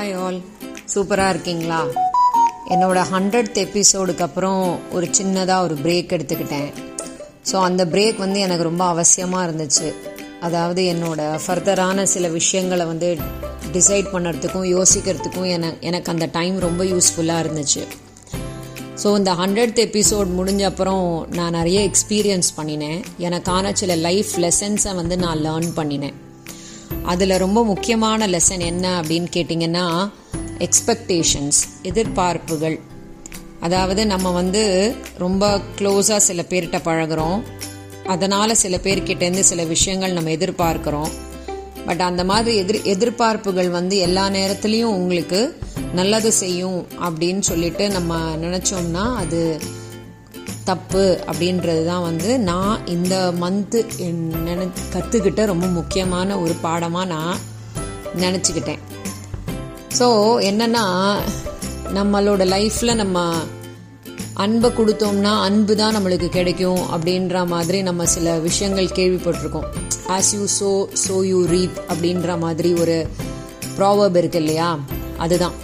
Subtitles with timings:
[0.00, 0.36] Hi all
[0.92, 1.86] சூப்பராக இருக்கீங்களா?
[2.68, 6.70] என்னோட ஹண்ட்ரட் எபிசோடுக்கு அப்புறம் ஒரு சின்னதாக ஒரு பிரேக் எடுத்துக்கிட்டேன்.
[7.50, 9.88] ஸோ அந்த பிரேக் வந்து எனக்கு ரொம்ப அவசியமாக இருந்துச்சு.
[10.40, 13.18] அதாவது என்னோட ஃபர்தரான சில விஷயங்களை வந்து
[13.72, 17.84] டிசைட் பண்ணுறதுக்கும் யோசிக்கிறதுக்கும் என எனக்கு அந்த டைம் ரொம்ப யூஸ்ஃபுல்லாக இருந்துச்சு.
[19.02, 23.02] ஸோ இந்த ஹண்ட்ரட் எபிசோட் முடிஞ்ச அப்புறம் நான் நிறைய எக்ஸ்பீரியன்ஸ் பண்ணினேன்.
[23.18, 26.18] எனக்கான சில லைஃப் லெசன்ஸை வந்து நான் லேர்ன் பண்ணினேன்.
[27.02, 30.10] அதில் ரொம்ப முக்கியமான லெசன் என்ன அப்படின்னு கேட்டிங்கன்னா
[30.58, 32.80] எக்ஸ்பெக்டேஷன்ஸ் எதிர்பார்ப்புகள்.
[33.60, 37.42] அதாவது நம்ம வந்து ரொம்ப க்ளோஸாக சில பேர்கிட்ட பழகுறோம்.
[38.06, 41.08] அதனால் சில பேர்கிட்டேருந்து சில விஷயங்கள் நம்ம எதிர்பார்க்குறோம்.
[41.86, 45.58] பட் அந்த மாதிரி எதிர் எதிர்பார்ப்புகள் வந்து எல்லா நேரத்துலையும் உங்களுக்கு
[45.92, 49.60] நல்லது செய்யும் அப்படின்னு சொல்லிட்டு நம்ம நினச்சோம்னா அது
[50.70, 53.80] தப்பு அப்படின்றது தான் வந்து நான் இந்த மந்த்து
[54.46, 57.38] நினை கற்றுக்கிட்ட ரொம்ப முக்கியமான ஒரு பாடமாக நான்
[58.24, 58.82] நினச்சிக்கிட்டேன்.
[59.98, 60.08] ஸோ
[60.50, 60.84] என்னென்னா
[61.96, 63.18] நம்மளோட லைஃப்பில் நம்ம
[64.44, 69.66] அன்பை கொடுத்தோம்னா அன்பு தான் நம்மளுக்கு கிடைக்கும் அப்படின்ற மாதிரி நம்ம சில விஷயங்கள் கேள்விப்பட்டிருக்கோம்.
[70.16, 70.70] As you sow
[71.04, 72.96] so you reap அப்படின்ற மாதிரி ஒரு
[73.78, 74.70] ப்ராவர்ப் இருக்கு இல்லையா?
[75.24, 75.56] அதுதான்.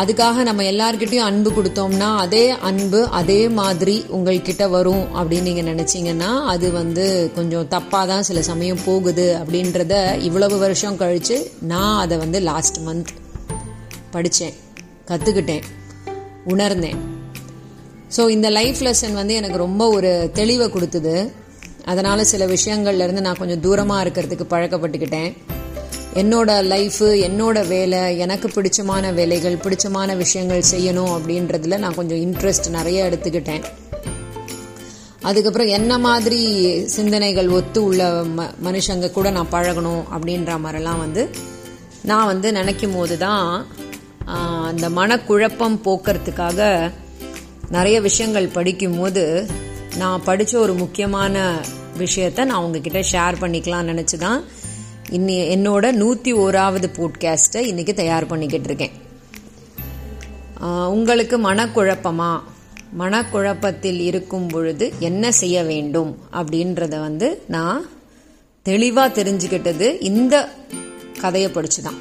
[0.00, 6.66] அதுக்காக நம்ம எல்லார்கிட்டையும் அன்பு கொடுத்தோம்னா அதே அன்பு அதே மாதிரி உங்கள்கிட்ட வரும் அப்படின்னு நீங்கள் நினச்சிங்கன்னா அது
[6.80, 7.04] வந்து
[7.36, 9.94] கொஞ்சம் தப்பாக தான் சில சமயம் போகுது அப்படின்றத
[10.28, 11.38] இவ்வளவு வருஷம் கழித்து
[11.72, 13.12] நான் அதை வந்து லாஸ்ட் மந்த்
[14.16, 14.54] படித்தேன்
[15.10, 15.64] கற்றுக்கிட்டேன்
[16.52, 17.00] உணர்ந்தேன்.
[18.16, 21.16] ஸோ இந்த லைஃப் லெசன் வந்து எனக்கு ரொம்ப ஒரு தெளிவை கொடுத்தது.
[21.92, 25.30] அதனால் சில விஷயங்கள்லேருந்து நான் கொஞ்சம் தூரமாக இருக்கிறதுக்கு பழக்கப்பட்டுக்கிட்டேன்.
[26.16, 33.04] என்னோட லைஃபு என்னோட வேலை எனக்கு பிடிச்சமான வேலைகள் பிடிச்சமான விஷயங்கள் செய்யணும் அப்படின்றதுல நான் கொஞ்சம் இன்ட்ரெஸ்ட் நிறைய
[33.04, 33.64] எடுத்துக்கிட்டேன்.
[35.22, 36.40] அதுக்கப்புறம் என்ன மாதிரி
[36.86, 41.30] சிந்தனைகள் ஒத்து உள்ள ம மனுஷங்க கூட நான் பழகணும் அப்படின்ற மாதிரிலாம் வந்து
[42.02, 43.66] நான் வந்து நினைக்கும் போது தான்
[44.24, 46.90] அந்த மனக்குழப்பம் போக்குறதுக்காக
[47.70, 49.46] நிறைய விஷயங்கள் படிக்கும்போது
[49.96, 51.60] நான் படித்த ஒரு முக்கியமான
[51.98, 54.44] விஷயத்த நான் உங்ககிட்ட ஷேர் பண்ணிக்கலாம்னு நினச்சி தான்
[55.10, 58.94] இன்னி என்னோட நூற்றி ஓராவது போட்காஸ்ட்டை இன்றைக்கி தயார் பண்ணிக்கிட்டு இருக்கேன்.
[60.88, 62.30] உங்களுக்கு மனக்குழப்பமா?
[62.98, 67.88] மனக்குழப்பத்தில் இருக்கும் பொழுது என்ன செய்ய வேண்டும் அப்படின்றத வந்து நான்
[68.66, 70.34] தெளிவாக தெரிஞ்சுக்கிட்டது இந்த
[71.20, 72.00] கதையை படிச்சு தான்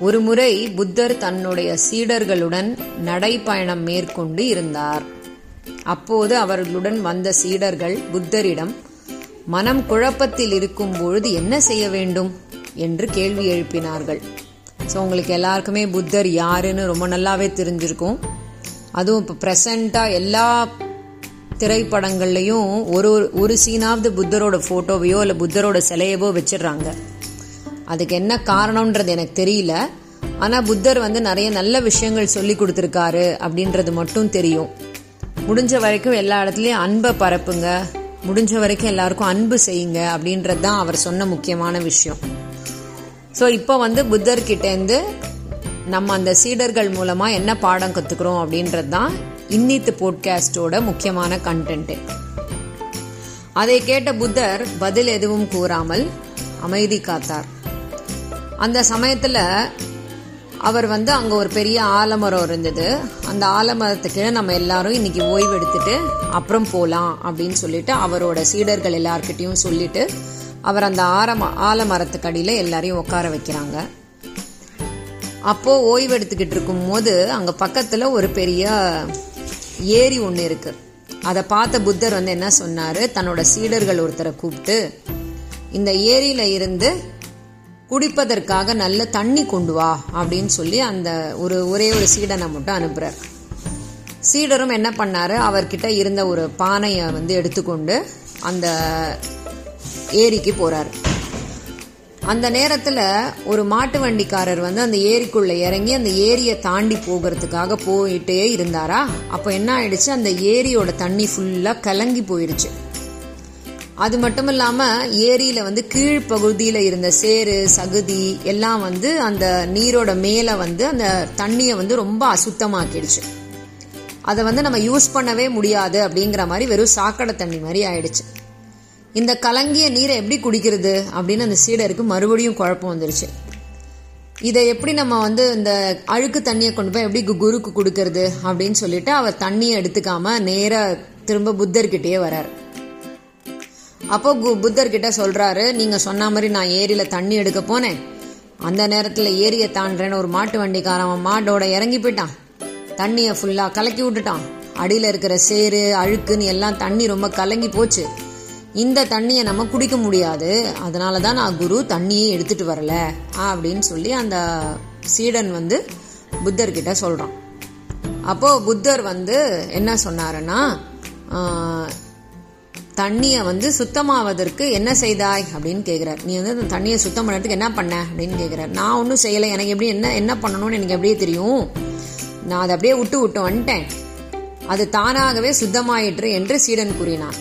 [0.00, 2.68] ஒரு முறை புத்தர் தன்னுடைய சீடர்களுடன்
[3.06, 5.04] நடைப்பயணம் மேற்கொண்டு இருந்தார்.
[5.84, 8.74] அப்போது அவர்களுடன் வந்த சீடர்கள் புத்தரிடம்
[9.52, 12.30] மனம் குழப்பத்தில் இருக்கும் பொழுது என்ன செய்ய வேண்டும்
[12.86, 14.20] என்று கேள்வி எழுப்பினார்கள்.
[14.90, 18.18] ஸோ உங்களுக்கு எல்லாருக்குமே புத்தர் யாருன்னு ரொம்ப நல்லாவே தெரிஞ்சிருக்கும்.
[19.00, 20.46] அதுவும் இப்போ ப்ரெசண்ட்டாக எல்லா
[21.62, 23.10] திரைப்படங்கள்லையும் ஒரு
[23.42, 26.88] ஒரு சீனாவது புத்தரோட ஃபோட்டோவையோ இல்லை புத்தரோட சிலையவோ வச்சிடுறாங்க.
[27.92, 29.74] அதுக்கு என்ன காரணம்ன்றது எனக்கு தெரியல.
[30.44, 34.68] ஆனால் புத்தர் வந்து நிறைய நல்ல விஷயங்கள் சொல்லி கொடுத்துருக்காரு அப்படின்றது மட்டும் தெரியும்.
[35.48, 37.68] முடிஞ்ச வரைக்கும் எல்லா இடத்துலையும் அன்பை பரப்புங்க.
[38.26, 42.18] முடிஞ்ச வரைக்கும் எல்லாருக்கும் அன்பு செய்யுங்க அப்படின்றது தான் அவர் சொன்ன முக்கியமான விஷயம்.
[43.38, 44.98] ஸோ இப்போ வந்து புத்தர்கிட்டேருந்து
[45.86, 49.12] நம்ம அந்த சீடர்கள் மூலமாக என்ன பாடம் கற்றுக்குறோம் அப்படின்றது தான்
[49.48, 51.96] இன்னித்து போட்காஸ்டோட முக்கியமான கண்டென்ட்டு
[53.52, 56.06] அதை கேட்ட புத்தர் பதில் எதுவும் கூறாமல்
[56.60, 57.46] அமைதி காத்தார்.
[58.56, 59.40] அந்த சமயத்தில்
[60.58, 62.98] அவர் வந்து அங்கே ஒரு பெரிய ஆலமரம் இருந்தது.
[63.26, 65.98] அந்த ஆலமரத்துக்கு நம்ம எல்லாரும் இன்னைக்கு ஓய்வு எடுத்துட்டு
[66.30, 70.08] அப்புறம் போகலாம் அப்படின்னு சொல்லிட்டு அவரோட சீடர்கள் எல்லார்கிட்டையும் சொல்லிட்டு
[70.60, 73.76] அவர் அந்த ஆரம ஆலமரத்துக்கு அடியில் எல்லாரையும் உட்கார வைக்கிறாங்க.
[75.42, 78.72] அப்போ ஓய்வு எடுத்துக்கிட்டு இருக்கும் போது அங்கே பக்கத்தில் ஒரு பெரிய
[79.80, 80.76] ஏரி ஒன்று இருக்கு.
[81.22, 82.96] அதை பார்த்த புத்தர் வந்து என்ன சொன்னார்?
[82.96, 84.98] தன்னோட சீடர்கள் ஒருத்தரை கூப்பிட்டு
[85.72, 87.16] இந்த ஏரியில இருந்து
[87.90, 93.16] குடிப்பதற்காக நல்ல தண்ணி கொண்டு வா அப்படின்னு சொல்லி அந்த ஒரு ஒரே ஒரு சீடனை மட்டும் அனுப்புறார்.
[94.32, 95.36] சீடரும் என்ன பண்ணாரு?
[95.48, 98.06] அவர்கிட்ட இருந்த ஒரு பானையை வந்து எடுத்துக்கொண்டு
[98.40, 98.66] அந்த
[100.10, 100.90] ஏரிக்கு போறாரு.
[102.26, 103.00] அந்த நேரத்தில்
[103.44, 109.00] ஒரு மாட்டு வண்டிக்காரர் வந்து அந்த ஏரிக்குள்ள இறங்கி அந்த ஏரியை தாண்டி போகிறதுக்காக போயிட்டே இருந்தாரா?
[109.28, 110.10] அப்போ என்ன ஆயிடுச்சு?
[110.10, 112.70] அந்த ஏரியோட தண்ணி ஃபுல்லாக கலங்கி போயிடுச்சு.
[113.98, 120.86] அது மட்டும் இல்லாமல் ஏரியில் வந்து கீழ்ப்பகுதியில் இருந்த சேரு சகுதி எல்லாம் வந்து அந்த நீரோட மேலே வந்து
[120.86, 123.22] அந்த தண்ணியை வந்து ரொம்ப அசுத்தமாக்கிடுச்சு.
[124.22, 128.24] அதை வந்து நம்ம யூஸ் பண்ணவே முடியாது அப்படிங்கிற மாதிரி வெறும் சாக்கடை தண்ணி மாதிரி ஆயிடுச்சு.
[129.12, 133.28] இந்த கலங்கிய நீரை எப்படி குடிக்கிறது அப்படின்னு அந்த சீடருக்கு மறுபடியும் குழப்பம் வந்துருச்சு.
[134.40, 139.36] இதை எப்படி நம்ம வந்து இந்த அழுக்கு தண்ணியை கொண்டு போய் எப்படி குருக்கு கொடுக்கறது அப்படின்னு சொல்லிட்டு அவர்
[139.38, 142.50] தண்ணியை எடுத்துக்காம நேராக திரும்ப புத்தர்கிட்டயே வரார்
[144.08, 147.98] அப்போ புத்தர்கிட்ட சொல்றாரு நீங்க சொன்ன மாதிரி நான் ஏரியில தண்ணி எடுக்க போனேன்.
[148.58, 152.32] அந்த நேரத்தில் ஏரிய தாண்டுறேன்னு ஒரு மாட்டு வண்டிக்காரன் மாட்டோட இறங்கி போயிட்டான்.
[152.96, 154.44] தண்ணியை ஃபுல்லாக கலக்கி விட்டுட்டான்.
[154.74, 158.04] அடியில் இருக்கிற சேரு அழுக்குன்னு எல்லாம் தண்ணி ரொம்ப கலங்கி போச்சு.
[158.74, 160.50] இந்த தண்ணியை நம்ம குடிக்க முடியாது.
[160.82, 162.94] அதனால தான் நான் குரு தண்ணியே எடுத்துட்டு வரல.
[163.48, 164.36] அப்படின்னு சொல்லி அந்த
[165.14, 165.76] சீடன் வந்து
[166.44, 167.34] புத்தர்கிட்ட சொல்கிறான்
[168.22, 170.60] அப்போது புத்தர் வந்து என்ன சொன்னாருன்னா
[173.00, 177.94] தண்ணியை வந்து சுத்தமாவதற்கு என்ன செய்தாய் அப்படின்னு கேட்குறாரு நீ வந்து அந்த தண்ணியை சுத்தம் பண்ணுறதுக்கு என்ன பண்ண
[178.08, 179.48] அப்படின்னு கேட்குறாரு நான் ஒன்றும் செய்யலை.
[179.56, 181.62] எனக்கு எப்படி என்ன என்ன பண்ணணும்னு எனக்கு எப்படியே தெரியும்.
[182.48, 183.86] நான் அதை அப்படியே விட்டு விட்டு வந்துட்டேன்.
[184.66, 187.36] அது தானாகவே சுத்தமாயிற்று என்று சீடன் கூறினான்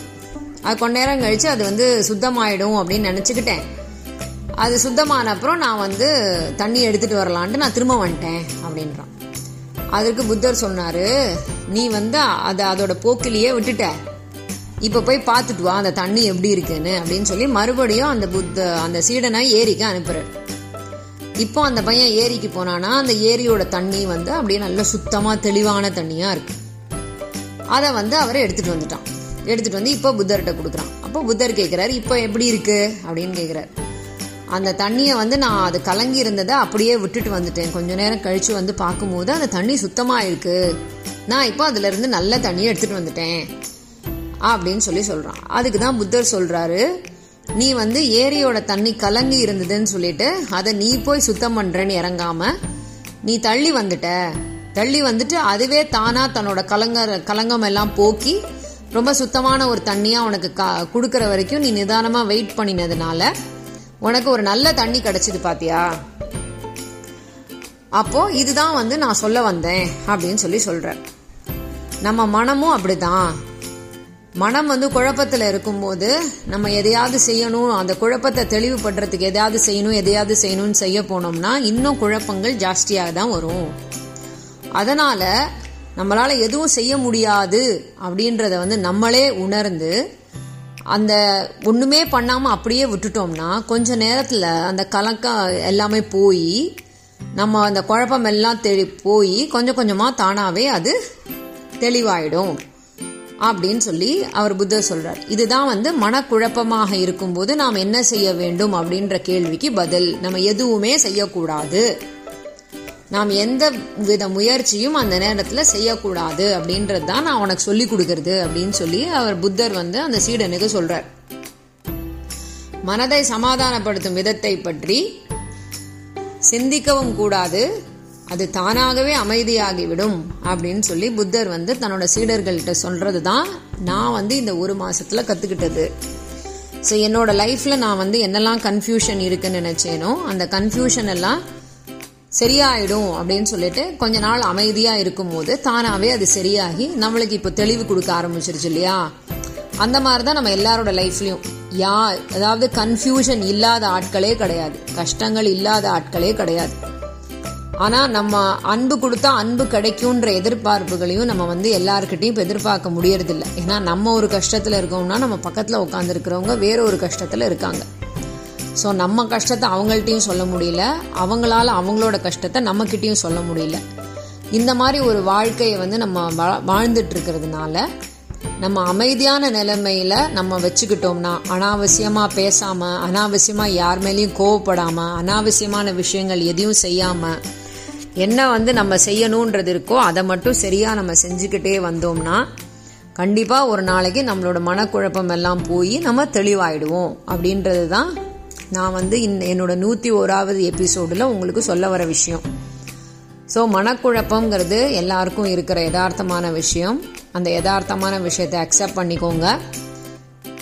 [0.62, 3.64] அது கொஞ்ச நேரம் கழிச்சு அது வந்து சுத்தமாயிடும் அப்படின்னு நினச்சிக்கிட்டேன்.
[4.56, 6.08] அது சுத்தமான அப்புறம் நான் வந்து
[6.58, 9.12] தண்ணி எடுத்துட்டு வரலான்ட்டு நான் திரும்ப வந்துட்டேன் அப்படின்றான்.
[9.90, 11.08] அதற்கு புத்தர் சொன்னாரு
[11.70, 12.20] நீ வந்து
[12.50, 13.88] அதை அதோட போக்கிலேயே விட்டுட்ட.
[14.86, 19.42] இப்போ போய் பார்த்துட்டு வா அந்த தண்ணி எப்படி இருக்குன்னு அப்படின்னு சொல்லி மறுபடியும் அந்த புத்த அந்த சீடனை
[19.60, 20.30] ஏரிக்கு அனுப்புறாரு.
[21.38, 26.54] இப்போ அந்த பையன் ஏரிக்கு போனானா அந்த ஏரியோட தண்ணி வந்து அப்படியே நல்ல சுத்தமாக தெளிவான தண்ணியாக இருக்கு.
[27.68, 29.06] அதை வந்து அவரை எடுத்துட்டு வந்துட்டான்.
[29.46, 30.92] எடுத்துட்டு வந்து இப்போ புத்தர்கிட்ட கொடுக்குறான்.
[31.02, 32.94] அப்போ புத்தர் கேட்குறாரு இப்போ எப்படி இருக்கு?
[33.08, 33.70] அப்படின்னு கேட்குறாரு
[34.50, 37.72] அந்த தண்ணியை வந்து நான் அது கலங்கி இருந்ததை அப்படியே விட்டுட்டு வந்துட்டேன்.
[37.72, 40.76] கொஞ்ச நேரம் கழிச்சு வந்து பார்க்கும்போது அந்த தண்ணி சுத்தமாக இருக்கு.
[41.28, 43.42] நான் இப்போ அதுல இருந்து நல்ல தண்ணியை எடுத்துட்டு வந்துட்டேன்.
[44.42, 47.00] அப்படின்னு சொல்லி சொல்கிறான் அதுக்கு தான் புத்தர் சொல்கிறாரு
[47.56, 52.54] நீ வந்து ஏரியோட தண்ணி கலங்கி இருந்ததுன்னு சொல்லிட்டு அதை நீ போய் சுத்தம் பண்ணுறேன்னு இறங்காம
[53.22, 54.34] நீ தள்ளி வந்துட்ட.
[54.74, 58.42] தள்ளி வந்துட்டு அதுவே தானாக தன்னோட கலங்க கலங்கம் எல்லாம் போக்கி
[58.92, 63.32] ரொம்ப சுத்தமான ஒரு தண்ணியாக உனக்கு க கொடுக்குற வரைக்கும் நீ நிதானமாக வெயிட் பண்ணினதுனால
[64.00, 65.94] உனக்கு ஒரு நல்ல தண்ணி கிடைச்சிது பாத்தியா?
[67.90, 70.98] அப்போ இதுதான் வந்து நான் சொல்ல வந்தேன் அப்படின்னு சொல்லி சொல்ற
[72.02, 73.32] நம்ம மனமும் அப்படிதான்.
[74.42, 76.10] மனம் வந்து குழப்பத்தில் இருக்கும்போது
[76.46, 83.14] நம்ம எதையாவது செய்யணும் அந்த குழப்பத்தை தெளிவுபடுறதுக்கு எதையாவது செய்யணும் எதையாவது செய்யணும்னு செய்ய போனோம்னா இன்னும் குழப்பங்கள் ஜாஸ்தியாக
[83.14, 83.68] தான் வரும்.
[84.72, 85.50] அதனால
[85.98, 87.64] நம்மளால் எதுவும் செய்ய முடியாது
[88.06, 89.92] அப்படின்றத வந்து நம்மளே உணர்ந்து
[90.84, 91.14] அந்த
[91.64, 96.78] ஒன்றுமே பண்ணாமல் அப்படியே விட்டுட்டோம்னா கொஞ்ச நேரத்தில் அந்த கலக்கம் எல்லாமே போய்
[97.36, 100.94] நம்ம அந்த குழப்பம் எல்லாம் தெளி போய் கொஞ்சம் கொஞ்சமாக தானாகவே அது
[101.80, 102.56] தெளிவாயிடும்.
[103.40, 105.30] அப்படின்னு சொல்லி அவர் புத்தர் சொல்றார்.
[105.30, 110.18] இதுதான் வந்து மனக்குழப்பமாக இருக்கும்போது நாம் என்ன செய்ய வேண்டும் அப்படின்ற கேள்விக்கு பதில்.
[110.22, 112.02] நம்ம எதுவுமே செய்யக்கூடாது.
[113.10, 119.04] நாம் எந்த வித முயற்சியும் அந்த நேரத்தில் செய்யக்கூடாது அப்படின்றது தான் நான் உனக்கு சொல்லி கொடுக்கறது அப்படின்னு சொல்லி
[119.04, 121.04] அவர் புத்தர் வந்து அந்த சீடனுக்கு சொல்றார்.
[122.84, 125.22] மனதை சமாதானப்படுத்தும் விதத்தை பற்றி
[126.52, 127.84] சிந்திக்கவும் கூடாது.
[128.34, 133.48] அது தானாகவே அமைதியாகிவிடும் அப்படின்னு சொல்லி புத்தர் வந்து தன்னோட சீடர்கள்ட்ட சொல்றது தான்
[133.80, 135.86] நான் வந்து இந்த ஒரு மாசத்துல கத்துக்கிட்டது.
[136.88, 141.42] ஸோ என்னோட லைஃப்ல நான் வந்து என்னெல்லாம் கன்ஃபியூஷன் இருக்குன்னு நினைச்சேனோ அந்த கன்ஃபியூஷன் எல்லாம்
[142.32, 148.66] சரியாயிடும் அப்படின்னு சொல்லிட்டு கொஞ்ச நாள் அமைதியா இருக்கும்போது தானாவே அது சரியாகி நம்மளுக்கு இப்போ தெளிவு கொடுக்க ஆரம்பிச்சிருச்சு
[148.66, 149.12] இல்லையா?
[149.78, 151.44] அந்த மாதிரி தான் நம்ம எல்லாரோட லைஃப்லயும்
[151.78, 151.96] யா
[152.36, 154.78] அதாவது கன்ஃபியூஷன் இல்லாத ஆட்களே கிடையாது.
[154.96, 156.87] கஷ்டங்கள் இல்லாத ஆட்களே கிடையாது.
[157.78, 163.46] ஆனா நம்ம அன்பு கொடுத்தா அன்பு கிடைக்கும்ன்ற எதிர்பார்ப்புகளையும் நம்ம வந்து எல்லாருக்கிட்டையும் இப்போ எதிர்பார்க்க முடியறதில்ல.
[163.60, 167.84] ஏன்னா நம்ம ஒரு கஷ்டத்துல இருக்கோம்னா நம்ம பக்கத்துல உட்காந்துருக்கிறவங்க வேற ஒரு கஷ்டத்துல இருக்காங்க.
[168.84, 170.94] ஸோ நம்ம கஷ்டத்தை அவங்கள்ட்டையும் சொல்ல முடியல.
[171.20, 173.78] அவங்களால அவங்களோட கஷ்டத்தை நம்மக்கிட்டேயும் சொல்ல முடியல.
[174.52, 177.88] இந்த மாதிரி ஒரு வாழ்க்கையை வந்து நம்ம வா- வாழ்ந்துட்டு இருக்கிறதுனால
[178.60, 187.24] நம்ம அமைதியான நிலைமையில நம்ம வச்சுக்கிட்டோம்னா அனாவசியமா பேசாம அனாவசியமா யார் மேலேயும் கோவப்படாம அனாவசியமான விஷயங்கள் எதையும் செய்யாம
[188.26, 192.38] என்ன வந்து நம்ம செய்யணுன்றது இருக்கோ அதை மட்டும் சரியா நம்ம செஞ்சுக்கிட்டே வந்தோம்னா
[193.14, 197.12] கண்டிப்பா ஒரு நாளைக்கு நம்மளோட மனக்குழப்பம் எல்லாம் போய் நம்ம தெளிவாயிடுவோம்.
[197.32, 198.10] அப்படின்றது தான்
[198.76, 202.44] நான் வந்து இந்த என்னோட நூத்தி ஓராவது எபிசோடில் உங்களுக்கு சொல்ல வர விஷயம்.
[203.54, 206.98] ஸோ மனக்குழப்பங்கிறது எல்லாருக்கும் இருக்கிற யதார்த்தமான விஷயம்.
[207.32, 209.48] அந்த யதார்த்தமான விஷயத்தை அக்செப்ட் பண்ணிக்கோங்க.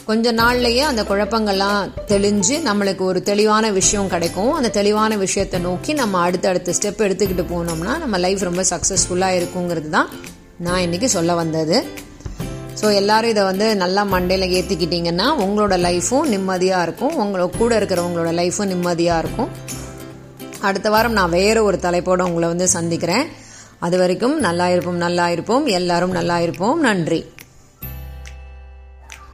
[0.07, 4.51] கொஞ்ச நாள்லயே அந்த குழப்பங்கள்லாம் தெளிஞ்சு நம்மளுக்கு ஒரு தெளிவான விஷயம் கிடைக்கும்.
[4.57, 10.09] அந்த தெளிவான விஷயத்தை நோக்கி நம்ம அடுத்தடுத்த ஸ்டெப் எடுத்துக்கிட்டு போனோம்னா நம்ம லைஃப் ரொம்ப சக்ஸஸ்ஃபுல்லாக இருக்குங்கிறது தான்
[10.57, 11.77] நான் இன்னைக்கு சொல்ல வந்தது.
[12.81, 17.15] ஸோ எல்லாரும் இதை வந்து நல்லா மண்டையில் ஏற்றிக்கிட்டீங்கன்னா உங்களோட லைஃப்பும் நிம்மதியாக இருக்கும்.
[17.23, 19.51] உங்களோட கூட இருக்கிறவங்களோட லைஃப்பும் நிம்மதியாக இருக்கும்.
[20.69, 23.25] அடுத்த வாரம் நான் வேறு ஒரு தலைப்போடு உங்களை வந்து சந்திக்கிறேன்.
[23.79, 25.65] அது வரைக்கும் நல்லா இருப்போம் நல்லா இருப்போம்.
[25.79, 26.79] எல்லாரும் நல்லா இருப்போம்.
[26.79, 27.21] நன்றி.